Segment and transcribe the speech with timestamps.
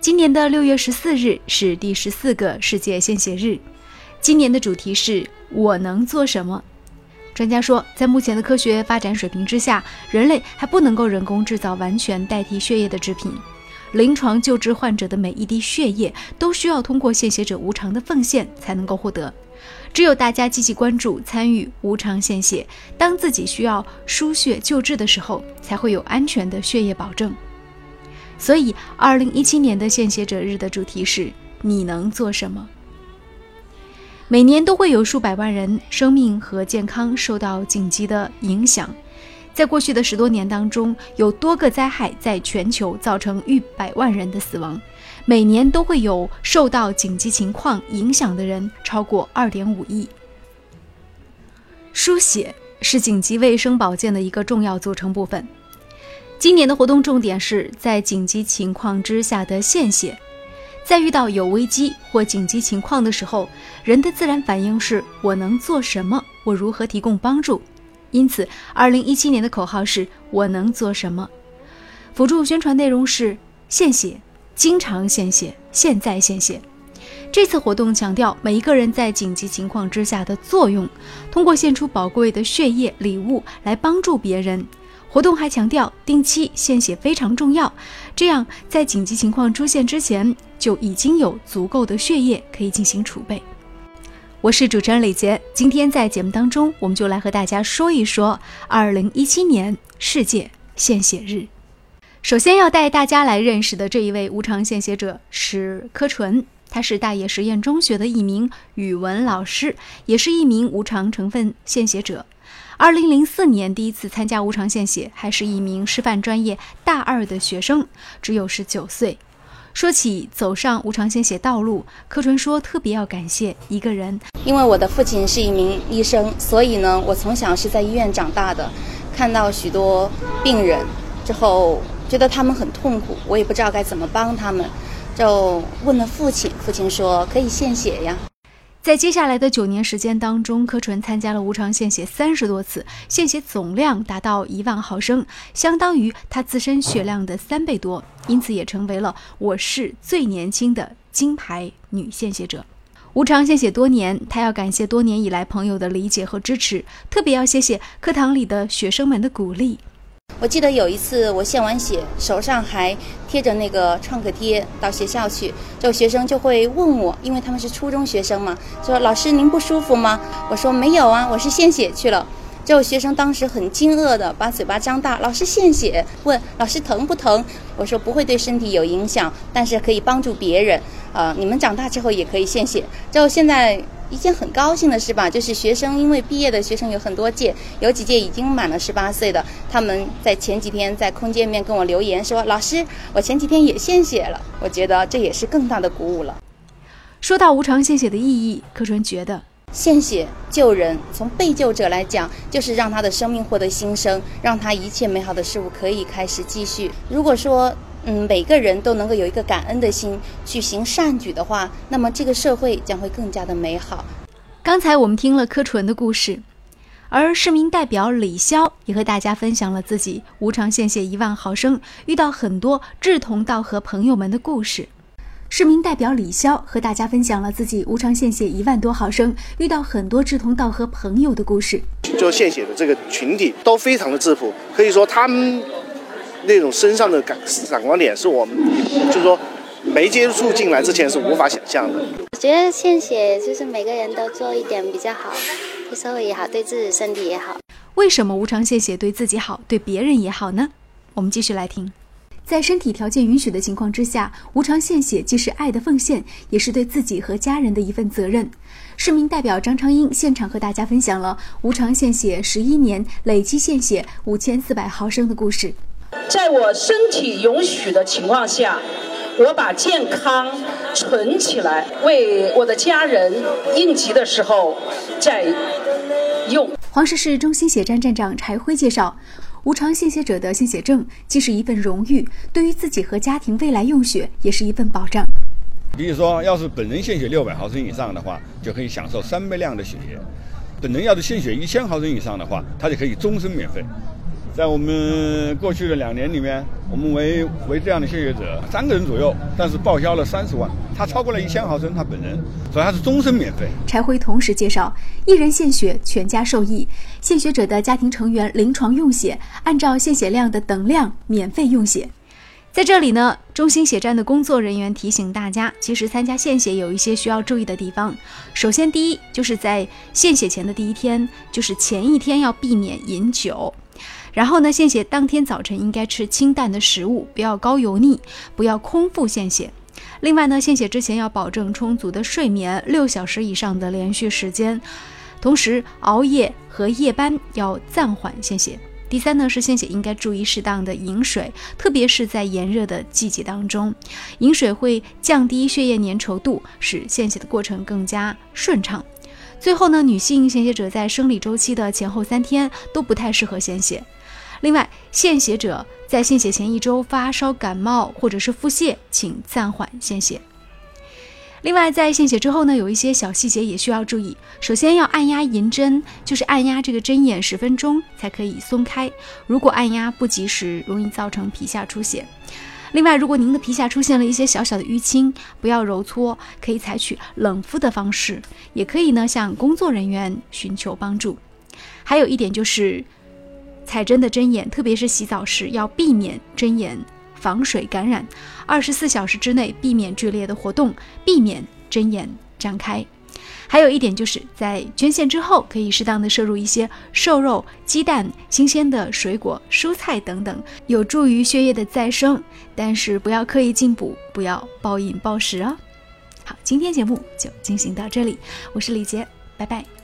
[0.00, 3.58] 今年的六月十四日是第十四个世界献血日，
[4.18, 6.64] 今年的主题是“我能做什么”。
[7.34, 13.30] 专家说，在目前的科学发展水平之下，人类还不能够人工制造完全代替血液的制品。
[13.92, 19.30] 临床救治患者的每一滴血液都需要通过献血者无偿的奉献才能够获得。
[19.92, 27.34] 只有大家积极关注、参与无偿献血，当自己需要输血救治的时候，才会有安全的血液保证。
[28.40, 31.30] 所以，二零一七年的献血者日的主题是
[31.60, 32.66] “你能做什么”。
[34.28, 38.88] 每年都会有数百万人生命和健康受到紧急的影响。
[39.52, 44.80] 在过去的十多年当中，有多个灾害在全球造成逾百万人的死亡，
[45.26, 50.08] 每年都会有受到紧急情况影响的人超过二点五亿。
[51.92, 55.46] 输血是紧急卫生保健的一个重要组成部分。
[56.40, 60.18] 今年的活动重点是在紧急情况之下的献血。
[60.82, 63.46] 在遇到有危机或紧急情况的时候，
[63.84, 66.24] 人的自然反应是我能做什么？
[66.44, 67.60] 我如何提供帮助？
[68.10, 71.28] 因此，二零一七年的口号是我能做什么？
[72.14, 73.36] 辅助宣传内容是
[73.68, 74.18] 献血，
[74.54, 76.58] 经常献血，现在献血。
[77.30, 80.88] 这次活动强调每一个人在紧急情况之下的作用，
[81.30, 84.66] 通过献出宝贵的血液礼物来帮助别人。
[85.12, 87.72] 活动还强调，定期献血非常重要，
[88.14, 93.42] 这样在紧急情况出现之前就已经有足够的血液可以进行储备。
[94.40, 101.48] 我是主持人李杰，今天在节目当中，我们就来和大家说一说二零一七年世界献血日。
[102.22, 109.76] 首先要带大家来认识的这一位无偿献血者是柯纯，他是大冶实验中学的一名语文老师，
[110.06, 112.24] 也是一名无偿成分献血者。
[112.76, 117.86] 二零零四年第一次参加无偿献血，还是一名师范专业大二的学生，
[118.22, 119.18] 只有十九岁。
[119.74, 128.68] 说起走上无偿献血道路，柯纯说特别要感谢一个人，因为我的父亲是一名医生，所以呢，我从小是在医院长大的，
[129.14, 130.10] 看到许多
[130.42, 130.84] 病人
[131.24, 134.68] 之后，觉得他们很痛苦，我也不知道该怎么帮他们，
[135.20, 138.16] 就问了父亲，父亲说可以献血呀。
[138.80, 152.64] 在接下来的九年时间当中，柯纯参加了无偿献血三十多次，献血总量达到一万毫升，相当于他自身血量的三倍多，因此也成为了我市最年轻的金牌女献血者。
[153.12, 159.78] 无偿献血多年，他要感谢多年以来朋友的理解和支持，特别要谢谢课堂里的学生们的鼓励。
[160.38, 162.96] 我记得有一次我献完血，手上还
[163.28, 170.20] 贴着那个创可贴，到学校去，就学生就会问我，因为他们是初中学生嘛，说老师您不舒服吗？
[170.50, 172.26] 我说没有啊，我是献血去了。
[172.64, 177.44] 就学生当时很惊愕的把嘴巴张大，老师献血，问老师疼不疼？
[177.76, 180.80] 我说不会对身体有影响，但是可以帮助别人。
[181.12, 182.84] 呃，你们长大之后也可以献血。
[183.10, 183.82] 就现在。
[184.10, 196.36] 一件很高兴的事吧，就是学生因为毕业的学生有很多届，有几届已经满了十八岁的，他们在前几天在空间里面跟我留言说：“老师，我前几天也献血了。”我觉得这也是更大的鼓舞了。
[197.20, 206.90] 说到无偿献血的意义，柯纯觉得献血救人，从被救者来讲，就是让他的生命获得新生，让他一切美好的事物可以开始继续。
[207.08, 207.72] 如果说，
[208.04, 214.04] 嗯，每个人都能够有一个感恩的心去行善举的话，那么这个社会将会更加的美好。
[214.62, 216.40] 刚才我们听了柯纯的故事，
[217.10, 224.88] 而市民代表李潇也和大家分享了自己无偿献血一万毫升，遇到很多志同道合朋友们的故事。
[225.48, 231.82] 市民代表李潇和大家分享了自己无偿献血一万多毫升，遇到很多志同道合朋友的故事。
[232.16, 235.79] 就献血的这个群体都非常的质朴，可以说他们。
[236.44, 238.56] 那种身上的感闪光点是我们，
[239.08, 239.38] 就是说
[239.84, 242.04] 没接触进来之前是无法想象的。
[242.32, 245.32] 我觉得献血就是每个人都做一点比较好，
[245.88, 247.56] 对社会也好，对自己身体也好。
[247.96, 250.68] 为什么无偿献血对自己好，对别人也好呢？
[251.14, 251.92] 我们继续来听。
[252.46, 258.50] 在身体条件允许的情况之下，无偿献血既是爱的奉献，也是对自己和家人的一份责任。
[258.96, 265.72] 市民代表张昌英现场和大家分享了无偿献血十一年累计献血五千四百毫升的故事。
[266.28, 268.78] 在我身体允许的情况下，
[269.38, 270.48] 我把健康
[270.94, 273.32] 存起来，为我的家人
[273.76, 274.76] 应急的时候
[275.20, 275.44] 再
[276.48, 276.70] 用。
[276.90, 279.16] 黄石市中心血站站长柴辉介绍，
[279.64, 285.24] 无偿献血者的献血证既是一份荣誉，对于自己和家庭未来用血也是一份保障。
[285.96, 290.18] 比如说，要是本人献血六百毫升以上的话，就可以享受三倍量的血液；
[290.80, 293.84] 本人要是献血一千毫升以上的话，他就可以终身免费。
[294.60, 302.38] 在我们过去的两年里面，我们为为这样的献血者三个人左右，但是报销了三十万，他超过了一千毫升，他本人，
[302.70, 303.68] 所以他是终身免费。
[303.86, 306.86] 柴辉同时介绍，一人献血，全家受益。
[307.22, 312.10] 献血者的家庭成员临床用血，按照献血量的等量免费用血。
[312.70, 318.14] 在这里呢，中心血站的工作人员提醒大家，其实参加献血有一些需要注意的地方。
[318.52, 323.72] 首先，第一就是在献血前的第一天，就是前一天要避免饮酒。
[324.32, 328.20] 然后呢，献血当天早晨应该吃清淡的食物，不要高油腻，
[328.54, 329.72] 不要空腹献血。
[330.20, 334.80] 另外呢，献血之前要保证充足的睡眠，六小时以上的连续时间，
[335.40, 338.78] 同时熬夜和夜班要暂缓献血。
[339.08, 343.92] 第三呢是献血应该注意适当的饮水，特别是在炎热的季节当中，
[344.38, 349.04] 饮水会降低血液粘稠度，使献血的过程更加顺畅。
[349.58, 354.02] 最后呢，女性献血者在生理周期的前后三天都不太适合献血。
[354.60, 360.40] 另外，献血者在献血前一周发烧、感冒或者是腹泻，请暂缓献血。
[361.62, 364.36] 另外，在献血之后呢，有一些小细节也需要注意。
[364.60, 369.10] 首先要按压银针，就是按压这个针眼十分钟才可以松开。
[369.46, 372.26] 如果按压不及时，容易造成皮下出血。
[372.92, 378.40] 另外，如果您的皮下出现了一些小小的淤青，不要揉搓，可以采取冷敷的方式，
[378.72, 381.38] 也可以呢向工作人员寻求帮助。
[382.02, 383.04] 还有一点就是，
[383.90, 386.96] 采针的针眼，特别是洗澡时要避免针眼。
[387.34, 388.24] 防水感染，
[388.66, 390.94] 二十四小时之内避免剧烈的活动，
[391.24, 393.04] 避免针眼张开。
[393.66, 402.40] 还有一点就是在捐献之后，可以适当的摄入一些瘦肉、鸡蛋、新鲜的水果、蔬菜等等，有助于血液的再生。
[402.76, 405.76] 但是不要刻意进补，不要暴饮暴食哦。
[406.44, 408.38] 好，今天节目就进行到这里，
[408.74, 409.26] 我是李杰，
[409.56, 409.99] 拜拜。